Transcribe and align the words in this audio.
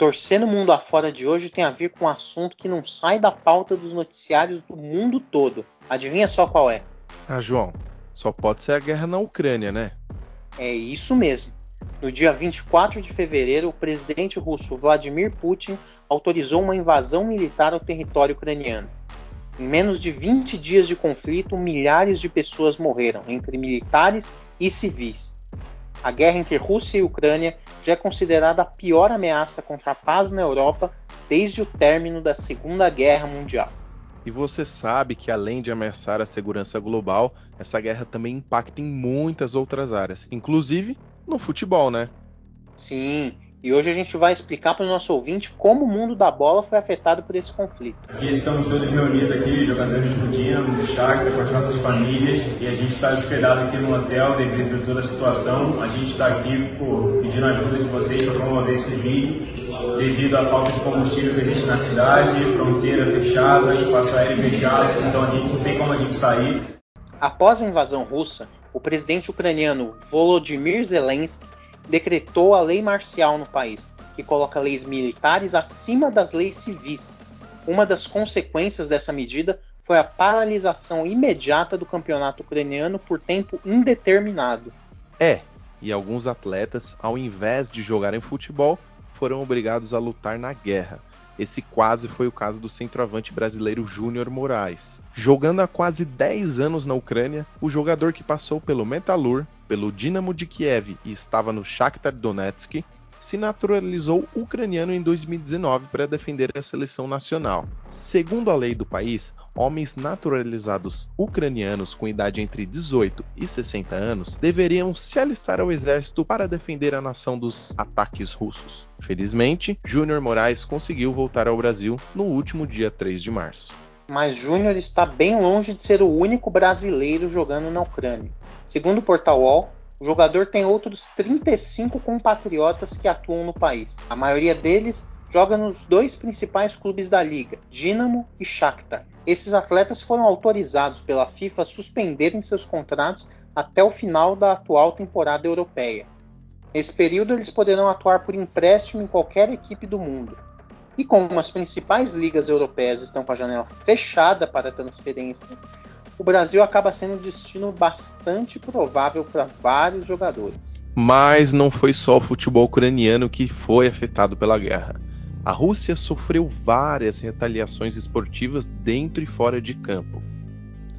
Torcer 0.00 0.40
no 0.40 0.46
Mundo 0.46 0.72
Afora 0.72 1.12
de 1.12 1.26
hoje 1.26 1.50
tem 1.50 1.62
a 1.62 1.68
ver 1.68 1.90
com 1.90 2.06
um 2.06 2.08
assunto 2.08 2.56
que 2.56 2.66
não 2.66 2.82
sai 2.82 3.18
da 3.18 3.30
pauta 3.30 3.76
dos 3.76 3.92
noticiários 3.92 4.62
do 4.62 4.74
mundo 4.74 5.20
todo. 5.20 5.62
Adivinha 5.90 6.26
só 6.26 6.46
qual 6.46 6.70
é? 6.70 6.80
Ah, 7.28 7.38
João, 7.38 7.70
só 8.14 8.32
pode 8.32 8.62
ser 8.62 8.72
a 8.72 8.78
guerra 8.78 9.06
na 9.06 9.18
Ucrânia, 9.18 9.70
né? 9.70 9.90
É 10.56 10.72
isso 10.72 11.14
mesmo. 11.14 11.52
No 12.00 12.10
dia 12.10 12.32
24 12.32 13.02
de 13.02 13.12
fevereiro, 13.12 13.68
o 13.68 13.74
presidente 13.74 14.38
russo 14.38 14.78
Vladimir 14.78 15.30
Putin 15.36 15.78
autorizou 16.08 16.62
uma 16.62 16.74
invasão 16.74 17.24
militar 17.24 17.74
ao 17.74 17.80
território 17.80 18.34
ucraniano. 18.34 18.88
Em 19.58 19.68
menos 19.68 20.00
de 20.00 20.10
20 20.10 20.56
dias 20.56 20.88
de 20.88 20.96
conflito, 20.96 21.58
milhares 21.58 22.20
de 22.20 22.30
pessoas 22.30 22.78
morreram, 22.78 23.22
entre 23.28 23.58
militares 23.58 24.32
e 24.58 24.70
civis. 24.70 25.39
A 26.02 26.10
guerra 26.10 26.38
entre 26.38 26.56
Rússia 26.56 26.98
e 26.98 27.02
Ucrânia 27.02 27.56
já 27.82 27.92
é 27.92 27.96
considerada 27.96 28.62
a 28.62 28.64
pior 28.64 29.10
ameaça 29.10 29.60
contra 29.60 29.92
a 29.92 29.94
paz 29.94 30.32
na 30.32 30.40
Europa 30.40 30.90
desde 31.28 31.60
o 31.60 31.66
término 31.66 32.20
da 32.20 32.34
Segunda 32.34 32.88
Guerra 32.88 33.26
Mundial. 33.26 33.70
E 34.24 34.30
você 34.30 34.64
sabe 34.64 35.14
que 35.14 35.30
além 35.30 35.62
de 35.62 35.70
ameaçar 35.70 36.20
a 36.20 36.26
segurança 36.26 36.78
global, 36.78 37.34
essa 37.58 37.80
guerra 37.80 38.04
também 38.04 38.36
impacta 38.36 38.80
em 38.80 38.84
muitas 38.84 39.54
outras 39.54 39.92
áreas, 39.92 40.26
inclusive 40.30 40.96
no 41.26 41.38
futebol, 41.38 41.90
né? 41.90 42.08
Sim, 42.74 43.36
e 43.62 43.74
hoje 43.74 43.90
a 43.90 43.92
gente 43.92 44.16
vai 44.16 44.32
explicar 44.32 44.74
para 44.74 44.86
o 44.86 44.88
nosso 44.88 45.12
ouvinte 45.12 45.50
como 45.50 45.84
o 45.84 45.88
mundo 45.88 46.14
da 46.14 46.30
bola 46.30 46.62
foi 46.62 46.78
afetado 46.78 47.22
por 47.22 47.36
esse 47.36 47.52
conflito. 47.52 47.98
Aqui 48.08 48.32
estamos 48.32 48.66
todos 48.66 48.88
reunidos 48.88 49.32
aqui, 49.32 49.66
jogadores 49.66 50.12
do 50.14 50.30
Dinamo, 50.30 50.76
do 50.76 50.86
Shakhtar, 50.86 51.32
com 51.32 51.40
as 51.40 51.50
nossas 51.50 51.76
famílias, 51.80 52.40
e 52.58 52.66
a 52.66 52.70
gente 52.70 52.94
está 52.94 53.12
hospedado 53.12 53.60
aqui 53.60 53.76
no 53.76 53.94
hotel 53.94 54.36
devido 54.36 54.82
a 54.82 54.86
toda 54.86 55.00
a 55.00 55.02
situação. 55.02 55.82
A 55.82 55.88
gente 55.88 56.12
está 56.12 56.28
aqui 56.28 56.74
por, 56.78 57.20
pedindo 57.22 57.46
a 57.46 57.50
ajuda 57.50 57.78
de 57.78 57.88
vocês 57.88 58.22
para 58.22 58.34
promover 58.34 58.74
esse 58.74 58.94
vídeo, 58.96 59.42
devido 59.98 60.36
à 60.36 60.46
falta 60.46 60.72
de 60.72 60.80
combustível 60.80 61.34
que 61.34 61.40
existe 61.42 61.66
na 61.66 61.76
cidade, 61.76 62.44
fronteira 62.56 63.06
fechada, 63.06 63.74
espaço 63.74 64.16
aéreo 64.16 64.38
fechado, 64.38 65.06
então 65.06 65.22
a 65.22 65.30
gente 65.30 65.52
não 65.52 65.62
tem 65.62 65.78
como 65.78 65.92
a 65.92 65.96
gente 65.96 66.14
sair. 66.14 66.80
Após 67.20 67.60
a 67.60 67.66
invasão 67.66 68.04
russa, 68.04 68.48
o 68.72 68.80
presidente 68.80 69.30
ucraniano 69.30 69.90
Volodymyr 70.10 70.82
Zelensky 70.82 71.46
decretou 71.90 72.54
a 72.54 72.62
lei 72.62 72.80
marcial 72.80 73.36
no 73.36 73.44
país, 73.44 73.86
que 74.14 74.22
coloca 74.22 74.60
leis 74.60 74.84
militares 74.84 75.54
acima 75.54 76.10
das 76.10 76.32
leis 76.32 76.54
civis. 76.54 77.20
Uma 77.66 77.84
das 77.84 78.06
consequências 78.06 78.88
dessa 78.88 79.12
medida 79.12 79.58
foi 79.80 79.98
a 79.98 80.04
paralisação 80.04 81.06
imediata 81.06 81.76
do 81.76 81.84
campeonato 81.84 82.42
ucraniano 82.42 82.98
por 82.98 83.18
tempo 83.18 83.60
indeterminado. 83.66 84.72
É, 85.18 85.40
e 85.82 85.90
alguns 85.90 86.26
atletas, 86.26 86.96
ao 87.00 87.18
invés 87.18 87.68
de 87.68 87.82
jogarem 87.82 88.20
futebol, 88.20 88.78
foram 89.14 89.42
obrigados 89.42 89.92
a 89.92 89.98
lutar 89.98 90.38
na 90.38 90.52
guerra. 90.52 91.00
Esse 91.40 91.62
quase 91.62 92.06
foi 92.06 92.26
o 92.26 92.32
caso 92.32 92.60
do 92.60 92.68
centroavante 92.68 93.32
brasileiro 93.32 93.86
Júnior 93.86 94.28
Moraes. 94.28 95.00
Jogando 95.14 95.60
há 95.60 95.66
quase 95.66 96.04
10 96.04 96.60
anos 96.60 96.84
na 96.84 96.92
Ucrânia, 96.92 97.46
o 97.62 97.70
jogador 97.70 98.12
que 98.12 98.22
passou 98.22 98.60
pelo 98.60 98.84
Metalur, 98.84 99.46
pelo 99.66 99.90
Dinamo 99.90 100.34
de 100.34 100.44
Kiev 100.44 100.98
e 101.02 101.10
estava 101.10 101.50
no 101.50 101.64
Shakhtar 101.64 102.12
Donetsk, 102.12 102.84
se 103.20 103.36
naturalizou 103.36 104.26
ucraniano 104.34 104.92
em 104.92 105.02
2019 105.02 105.86
para 105.92 106.06
defender 106.06 106.50
a 106.56 106.62
seleção 106.62 107.06
nacional. 107.06 107.64
Segundo 107.88 108.50
a 108.50 108.56
lei 108.56 108.74
do 108.74 108.86
país, 108.86 109.34
homens 109.54 109.96
naturalizados 109.96 111.08
ucranianos 111.18 111.94
com 111.94 112.08
idade 112.08 112.40
entre 112.40 112.64
18 112.64 113.24
e 113.36 113.46
60 113.46 113.94
anos 113.94 114.36
deveriam 114.36 114.94
se 114.94 115.18
alistar 115.18 115.60
ao 115.60 115.70
exército 115.70 116.24
para 116.24 116.48
defender 116.48 116.94
a 116.94 117.00
nação 117.00 117.36
dos 117.36 117.74
ataques 117.76 118.32
russos. 118.32 118.88
Felizmente, 119.02 119.78
Júnior 119.84 120.20
Moraes 120.20 120.64
conseguiu 120.64 121.12
voltar 121.12 121.46
ao 121.46 121.56
Brasil 121.56 121.96
no 122.14 122.24
último 122.24 122.66
dia 122.66 122.90
3 122.90 123.22
de 123.22 123.30
março. 123.30 123.72
Mas 124.08 124.36
Júnior 124.36 124.74
está 124.76 125.06
bem 125.06 125.40
longe 125.40 125.72
de 125.72 125.82
ser 125.82 126.02
o 126.02 126.08
único 126.08 126.50
brasileiro 126.50 127.28
jogando 127.28 127.70
na 127.70 127.80
Ucrânia. 127.80 128.32
Segundo 128.64 128.98
o 128.98 129.02
portal 129.02 129.40
UOL, 129.40 129.68
o 130.00 130.06
jogador 130.06 130.46
tem 130.46 130.64
outros 130.64 131.08
35 131.08 132.00
compatriotas 132.00 132.96
que 132.96 133.06
atuam 133.06 133.44
no 133.44 133.52
país. 133.52 133.98
A 134.08 134.16
maioria 134.16 134.54
deles 134.54 135.06
joga 135.28 135.58
nos 135.58 135.84
dois 135.84 136.16
principais 136.16 136.74
clubes 136.74 137.10
da 137.10 137.22
liga, 137.22 137.58
Dinamo 137.68 138.26
e 138.40 138.44
Shakhtar. 138.44 139.06
Esses 139.26 139.52
atletas 139.52 140.00
foram 140.00 140.24
autorizados 140.24 141.02
pela 141.02 141.26
FIFA 141.26 141.62
a 141.62 141.66
suspenderem 141.66 142.40
seus 142.40 142.64
contratos 142.64 143.46
até 143.54 143.84
o 143.84 143.90
final 143.90 144.34
da 144.34 144.52
atual 144.52 144.92
temporada 144.92 145.46
europeia. 145.46 146.06
Nesse 146.74 146.94
período, 146.94 147.34
eles 147.34 147.50
poderão 147.50 147.86
atuar 147.86 148.22
por 148.22 148.34
empréstimo 148.34 149.02
em 149.02 149.06
qualquer 149.06 149.50
equipe 149.50 149.86
do 149.86 149.98
mundo. 149.98 150.34
E 150.96 151.04
como 151.04 151.38
as 151.38 151.50
principais 151.50 152.14
ligas 152.14 152.48
europeias 152.48 153.02
estão 153.02 153.22
com 153.22 153.32
a 153.32 153.36
janela 153.36 153.66
fechada 153.66 154.46
para 154.46 154.72
transferências, 154.72 155.66
o 156.20 156.22
Brasil 156.22 156.62
acaba 156.62 156.92
sendo 156.92 157.14
um 157.14 157.16
destino 157.16 157.72
bastante 157.72 158.58
provável 158.58 159.24
para 159.24 159.44
vários 159.46 160.04
jogadores. 160.04 160.78
Mas 160.94 161.50
não 161.50 161.70
foi 161.70 161.94
só 161.94 162.18
o 162.18 162.20
futebol 162.20 162.64
ucraniano 162.64 163.30
que 163.30 163.48
foi 163.48 163.86
afetado 163.86 164.36
pela 164.36 164.58
guerra. 164.58 165.00
A 165.42 165.50
Rússia 165.50 165.96
sofreu 165.96 166.52
várias 166.62 167.20
retaliações 167.20 167.96
esportivas 167.96 168.66
dentro 168.66 169.22
e 169.22 169.26
fora 169.26 169.62
de 169.62 169.72
campo. 169.72 170.22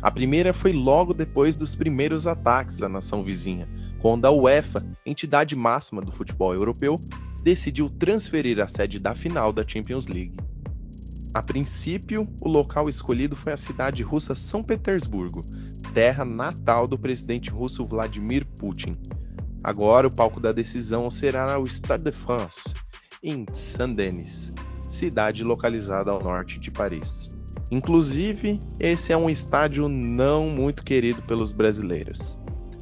A 0.02 0.10
primeira 0.10 0.54
foi 0.54 0.74
logo 0.74 1.14
depois 1.14 1.56
dos 1.56 1.76
primeiros 1.76 2.26
ataques 2.26 2.82
à 2.82 2.90
nação 2.90 3.24
vizinha, 3.24 3.70
quando 4.00 4.26
a 4.26 4.32
UEFA, 4.32 4.84
entidade 5.06 5.56
máxima 5.56 6.02
do 6.02 6.12
futebol 6.12 6.52
europeu, 6.56 7.00
decidiu 7.44 7.92
transferir 7.92 8.60
a 8.60 8.68
sede 8.68 9.00
da 9.00 9.14
final 9.14 9.54
da 9.54 9.64
Champions 9.68 10.08
League. 10.08 10.34
A 11.34 11.42
princípio, 11.42 12.28
o 12.42 12.50
local 12.50 12.90
escolhido 12.90 13.38
foi 13.38 13.54
a 13.54 13.58
cidade 13.58 14.04
russa 14.04 14.36
São 14.36 14.62
Petersburgo, 14.62 15.42
terra 15.94 16.26
natal 16.26 16.86
do 16.86 17.00
presidente 17.00 17.50
russo 17.50 17.86
Vladimir 17.86 18.46
Putin. 18.46 18.92
Agora, 19.64 20.08
o 20.08 20.14
palco 20.14 20.42
da 20.42 20.52
decisão 20.52 21.10
será 21.10 21.58
o 21.58 21.66
Stade 21.68 22.04
de 22.04 22.12
France, 22.12 22.74
em 23.24 23.46
Saint-Denis, 23.54 24.52
cidade 24.90 25.42
localizada 25.42 26.12
ao 26.12 26.22
norte 26.22 26.60
de 26.60 26.70
Paris. 26.70 27.30
Inclusive, 27.72 28.60
esse 28.78 29.14
é 29.14 29.18
um 29.18 29.30
estádio 29.30 29.88
não 29.88 30.50
muito 30.50 30.84
querido 30.84 31.22
pelos 31.22 31.54
brasileiros. 31.54 32.38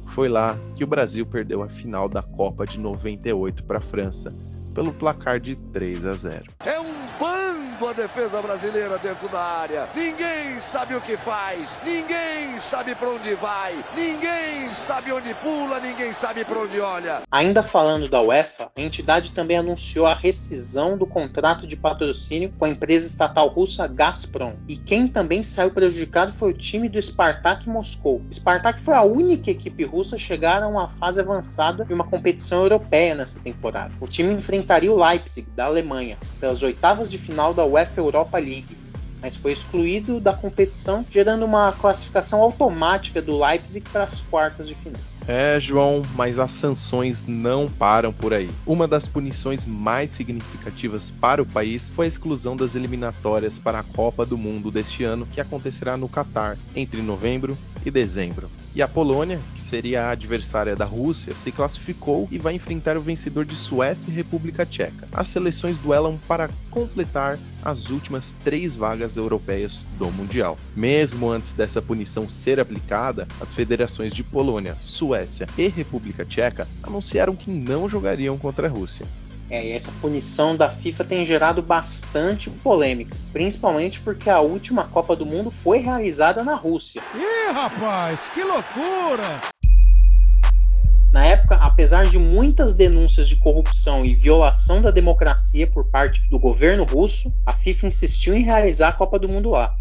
Foi 0.08 0.28
lá 0.28 0.58
que 0.74 0.82
o 0.82 0.88
Brasil 0.88 1.24
perdeu 1.24 1.62
a 1.62 1.68
final 1.68 2.08
da 2.08 2.22
Copa 2.22 2.66
de 2.66 2.80
98 2.80 3.62
para 3.62 3.78
a 3.78 3.82
França, 3.82 4.32
pelo 4.74 4.92
placar 4.92 5.38
de 5.38 5.54
3 5.54 6.04
a 6.04 6.16
0. 6.16 6.44
É 6.66 6.80
um 6.80 7.00
bando 7.80 7.90
a 7.90 7.92
defesa 7.94 8.42
brasileira 8.42 8.98
dentro 8.98 9.26
da 9.28 9.40
área. 9.40 9.88
Ninguém 9.94 10.60
sabe 10.60 10.94
o 10.94 11.00
que 11.00 11.16
faz, 11.16 11.66
ninguém 11.82 12.60
sabe 12.60 12.94
para 12.94 13.08
onde 13.08 13.34
vai, 13.36 13.74
ninguém 13.94 14.68
sabe 14.86 15.10
onde 15.12 15.32
pula, 15.36 15.80
ninguém 15.80 16.12
sabe 16.12 16.44
para 16.44 16.58
onde 16.58 16.78
olha. 16.78 17.22
Ainda 17.30 17.62
falando 17.62 18.06
da 18.06 18.20
UEFA, 18.20 18.70
a 18.76 18.80
entidade 18.80 19.30
também 19.30 19.56
anunciou 19.56 20.06
a 20.06 20.12
rescisão 20.12 20.98
do 20.98 21.06
contrato 21.06 21.66
de 21.66 21.74
patrocínio 21.74 22.52
com 22.58 22.66
a 22.66 22.68
empresa 22.68 23.06
estatal 23.06 23.48
russa 23.48 23.86
Gazprom. 23.86 24.56
E 24.68 24.76
quem 24.76 25.08
também 25.08 25.42
saiu 25.42 25.70
prejudicado 25.70 26.32
foi 26.32 26.50
o 26.50 26.56
time 26.56 26.88
do 26.88 27.00
Spartak 27.00 27.66
Moscou. 27.66 28.20
O 28.30 28.34
Spartak 28.34 28.78
foi 28.78 28.94
a 28.94 29.02
única 29.02 29.50
equipe 29.50 29.84
russa 29.84 30.16
a 30.16 30.18
chegar 30.18 30.62
a 30.62 30.68
uma 30.68 30.86
fase 30.86 31.20
avançada 31.20 31.84
de 31.86 31.94
uma 31.94 32.04
competição 32.04 32.62
europeia 32.62 33.14
nessa 33.14 33.40
temporada. 33.40 33.94
O 34.00 34.06
time 34.06 34.34
enfrentaria 34.34 34.92
o 34.92 35.02
Leipzig, 35.02 35.48
da 35.56 35.64
Alemanha, 35.64 36.18
pelas 36.38 36.62
oitavas 36.62 37.10
de 37.10 37.16
final 37.16 37.54
da 37.54 37.69
UEFA 37.70 38.00
Europa 38.00 38.38
League, 38.38 38.76
mas 39.22 39.36
foi 39.36 39.52
excluído 39.52 40.18
da 40.20 40.32
competição, 40.32 41.04
gerando 41.08 41.44
uma 41.44 41.72
classificação 41.72 42.40
automática 42.40 43.20
do 43.20 43.38
Leipzig 43.38 43.86
para 43.90 44.04
as 44.04 44.20
quartas 44.20 44.66
de 44.66 44.74
final. 44.74 45.00
É, 45.28 45.60
João, 45.60 46.02
mas 46.16 46.38
as 46.38 46.50
sanções 46.50 47.26
não 47.26 47.70
param 47.70 48.12
por 48.12 48.32
aí. 48.32 48.50
Uma 48.66 48.88
das 48.88 49.06
punições 49.06 49.64
mais 49.64 50.10
significativas 50.10 51.10
para 51.10 51.42
o 51.42 51.46
país 51.46 51.88
foi 51.88 52.06
a 52.06 52.08
exclusão 52.08 52.56
das 52.56 52.74
eliminatórias 52.74 53.58
para 53.58 53.78
a 53.78 53.84
Copa 53.84 54.26
do 54.26 54.36
Mundo 54.36 54.70
deste 54.70 55.04
ano, 55.04 55.28
que 55.32 55.40
acontecerá 55.40 55.96
no 55.96 56.08
Catar 56.08 56.56
entre 56.74 57.00
novembro 57.02 57.56
e 57.84 57.90
dezembro. 57.90 58.50
E 58.74 58.80
a 58.80 58.86
Polônia, 58.86 59.40
que 59.54 59.62
seria 59.62 60.04
a 60.04 60.10
adversária 60.10 60.76
da 60.76 60.84
Rússia, 60.84 61.34
se 61.34 61.50
classificou 61.50 62.28
e 62.30 62.38
vai 62.38 62.54
enfrentar 62.54 62.96
o 62.96 63.00
vencedor 63.00 63.44
de 63.44 63.56
Suécia 63.56 64.10
e 64.10 64.14
República 64.14 64.64
Tcheca. 64.64 65.08
As 65.12 65.26
seleções 65.28 65.80
duelam 65.80 66.18
para 66.28 66.48
completar 66.70 67.36
as 67.64 67.90
últimas 67.90 68.36
três 68.44 68.76
vagas 68.76 69.16
europeias 69.16 69.80
do 69.98 70.10
Mundial. 70.12 70.56
Mesmo 70.76 71.28
antes 71.28 71.52
dessa 71.52 71.82
punição 71.82 72.28
ser 72.28 72.60
aplicada, 72.60 73.26
as 73.40 73.52
federações 73.52 74.12
de 74.12 74.22
Polônia, 74.22 74.76
Suécia 74.80 75.48
e 75.58 75.66
República 75.66 76.24
Tcheca 76.24 76.68
anunciaram 76.82 77.34
que 77.34 77.50
não 77.50 77.88
jogariam 77.88 78.38
contra 78.38 78.68
a 78.68 78.70
Rússia. 78.70 79.06
É, 79.50 79.66
e 79.66 79.72
essa 79.72 79.90
punição 80.00 80.56
da 80.56 80.70
FIFA 80.70 81.04
tem 81.04 81.24
gerado 81.24 81.60
bastante 81.60 82.48
polêmica, 82.48 83.16
principalmente 83.32 84.00
porque 84.00 84.30
a 84.30 84.40
última 84.40 84.84
Copa 84.84 85.16
do 85.16 85.26
Mundo 85.26 85.50
foi 85.50 85.78
realizada 85.78 86.44
na 86.44 86.54
Rússia. 86.54 87.02
Ih, 87.14 87.52
rapaz, 87.52 88.20
que 88.32 88.44
loucura! 88.44 89.40
Na 91.12 91.26
época, 91.26 91.56
apesar 91.56 92.06
de 92.06 92.16
muitas 92.16 92.74
denúncias 92.74 93.28
de 93.28 93.34
corrupção 93.34 94.04
e 94.04 94.14
violação 94.14 94.80
da 94.80 94.92
democracia 94.92 95.66
por 95.66 95.84
parte 95.90 96.30
do 96.30 96.38
governo 96.38 96.84
russo, 96.84 97.32
a 97.44 97.52
FIFA 97.52 97.88
insistiu 97.88 98.32
em 98.32 98.44
realizar 98.44 98.90
a 98.90 98.92
Copa 98.92 99.18
do 99.18 99.28
Mundo 99.28 99.50
lá. 99.50 99.74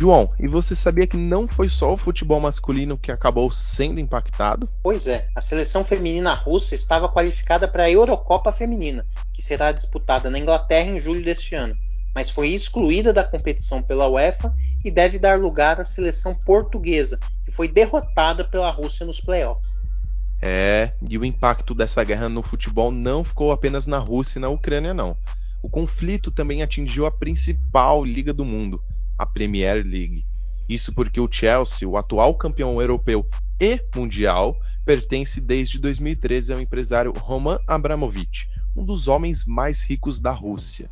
João, 0.00 0.26
e 0.38 0.48
você 0.48 0.74
sabia 0.74 1.06
que 1.06 1.18
não 1.18 1.46
foi 1.46 1.68
só 1.68 1.92
o 1.92 1.96
futebol 1.98 2.40
masculino 2.40 2.96
que 2.96 3.12
acabou 3.12 3.50
sendo 3.50 4.00
impactado? 4.00 4.66
Pois 4.82 5.06
é, 5.06 5.28
a 5.36 5.42
seleção 5.42 5.84
feminina 5.84 6.32
russa 6.32 6.74
estava 6.74 7.06
qualificada 7.06 7.68
para 7.68 7.82
a 7.82 7.90
Eurocopa 7.90 8.50
Feminina, 8.50 9.04
que 9.30 9.42
será 9.42 9.72
disputada 9.72 10.30
na 10.30 10.38
Inglaterra 10.38 10.88
em 10.88 10.98
julho 10.98 11.22
deste 11.22 11.54
ano, 11.54 11.76
mas 12.14 12.30
foi 12.30 12.48
excluída 12.48 13.12
da 13.12 13.22
competição 13.22 13.82
pela 13.82 14.08
UEFA 14.08 14.50
e 14.82 14.90
deve 14.90 15.18
dar 15.18 15.38
lugar 15.38 15.78
à 15.78 15.84
seleção 15.84 16.34
portuguesa, 16.34 17.20
que 17.44 17.52
foi 17.52 17.68
derrotada 17.68 18.42
pela 18.42 18.70
Rússia 18.70 19.04
nos 19.04 19.20
playoffs. 19.20 19.82
É, 20.40 20.92
e 21.10 21.18
o 21.18 21.26
impacto 21.26 21.74
dessa 21.74 22.02
guerra 22.02 22.26
no 22.26 22.42
futebol 22.42 22.90
não 22.90 23.22
ficou 23.22 23.52
apenas 23.52 23.86
na 23.86 23.98
Rússia 23.98 24.38
e 24.38 24.40
na 24.40 24.48
Ucrânia, 24.48 24.94
não. 24.94 25.14
O 25.62 25.68
conflito 25.68 26.30
também 26.30 26.62
atingiu 26.62 27.04
a 27.04 27.10
principal 27.10 28.02
liga 28.02 28.32
do 28.32 28.46
mundo, 28.46 28.82
a 29.20 29.26
Premier 29.26 29.84
League. 29.86 30.24
Isso 30.66 30.94
porque 30.94 31.20
o 31.20 31.30
Chelsea, 31.30 31.86
o 31.86 31.98
atual 31.98 32.34
campeão 32.34 32.80
europeu 32.80 33.28
e 33.60 33.78
mundial, 33.94 34.56
pertence 34.82 35.42
desde 35.42 35.78
2013 35.78 36.54
ao 36.54 36.60
empresário 36.60 37.12
Roman 37.12 37.58
Abramovich, 37.68 38.48
um 38.74 38.82
dos 38.82 39.08
homens 39.08 39.44
mais 39.44 39.82
ricos 39.82 40.18
da 40.18 40.32
Rússia. 40.32 40.90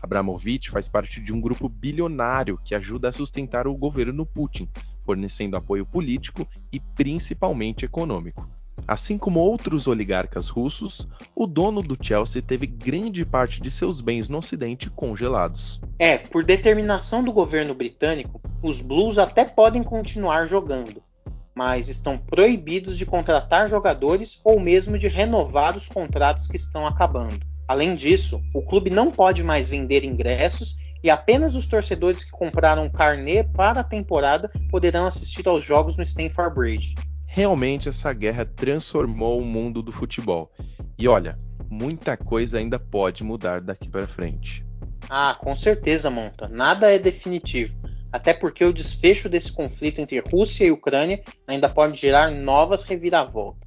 Abramovich 0.00 0.70
faz 0.70 0.88
parte 0.88 1.20
de 1.20 1.32
um 1.32 1.40
grupo 1.40 1.68
bilionário 1.68 2.60
que 2.64 2.76
ajuda 2.76 3.08
a 3.08 3.12
sustentar 3.12 3.66
o 3.66 3.76
governo 3.76 4.24
Putin, 4.24 4.68
fornecendo 5.04 5.56
apoio 5.56 5.84
político 5.84 6.46
e 6.72 6.78
principalmente 6.78 7.84
econômico. 7.84 8.48
Assim 8.86 9.16
como 9.16 9.40
outros 9.40 9.86
oligarcas 9.86 10.48
russos, 10.48 11.08
o 11.34 11.46
dono 11.46 11.80
do 11.80 11.96
Chelsea 12.00 12.42
teve 12.42 12.66
grande 12.66 13.24
parte 13.24 13.60
de 13.60 13.70
seus 13.70 14.00
bens 14.00 14.28
no 14.28 14.38
Ocidente 14.38 14.90
congelados. 14.90 15.80
É, 15.98 16.18
por 16.18 16.44
determinação 16.44 17.24
do 17.24 17.32
governo 17.32 17.74
britânico, 17.74 18.40
os 18.62 18.82
Blues 18.82 19.16
até 19.16 19.44
podem 19.44 19.82
continuar 19.82 20.46
jogando, 20.46 21.02
mas 21.54 21.88
estão 21.88 22.18
proibidos 22.18 22.98
de 22.98 23.06
contratar 23.06 23.68
jogadores 23.68 24.38
ou 24.44 24.60
mesmo 24.60 24.98
de 24.98 25.08
renovar 25.08 25.76
os 25.76 25.88
contratos 25.88 26.46
que 26.46 26.56
estão 26.56 26.86
acabando. 26.86 27.40
Além 27.66 27.94
disso, 27.94 28.42
o 28.54 28.60
clube 28.60 28.90
não 28.90 29.10
pode 29.10 29.42
mais 29.42 29.66
vender 29.66 30.04
ingressos 30.04 30.76
e 31.02 31.08
apenas 31.08 31.54
os 31.54 31.64
torcedores 31.64 32.22
que 32.22 32.30
compraram 32.30 32.90
carnê 32.90 33.42
para 33.42 33.80
a 33.80 33.84
temporada 33.84 34.50
poderão 34.70 35.06
assistir 35.06 35.48
aos 35.48 35.64
jogos 35.64 35.96
no 35.96 36.02
Stamford 36.02 36.54
Bridge. 36.54 36.94
Realmente 37.34 37.88
essa 37.88 38.12
guerra 38.12 38.46
transformou 38.46 39.40
o 39.40 39.44
mundo 39.44 39.82
do 39.82 39.90
futebol. 39.90 40.52
E 40.96 41.08
olha, 41.08 41.36
muita 41.68 42.16
coisa 42.16 42.58
ainda 42.58 42.78
pode 42.78 43.24
mudar 43.24 43.60
daqui 43.60 43.88
para 43.88 44.06
frente. 44.06 44.62
Ah, 45.10 45.36
com 45.36 45.56
certeza, 45.56 46.08
Monta. 46.10 46.46
Nada 46.46 46.94
é 46.94 46.96
definitivo. 46.96 47.76
Até 48.12 48.32
porque 48.32 48.64
o 48.64 48.72
desfecho 48.72 49.28
desse 49.28 49.50
conflito 49.50 50.00
entre 50.00 50.20
Rússia 50.20 50.64
e 50.64 50.70
Ucrânia 50.70 51.20
ainda 51.48 51.68
pode 51.68 52.00
gerar 52.00 52.30
novas 52.30 52.84
reviravoltas. 52.84 53.63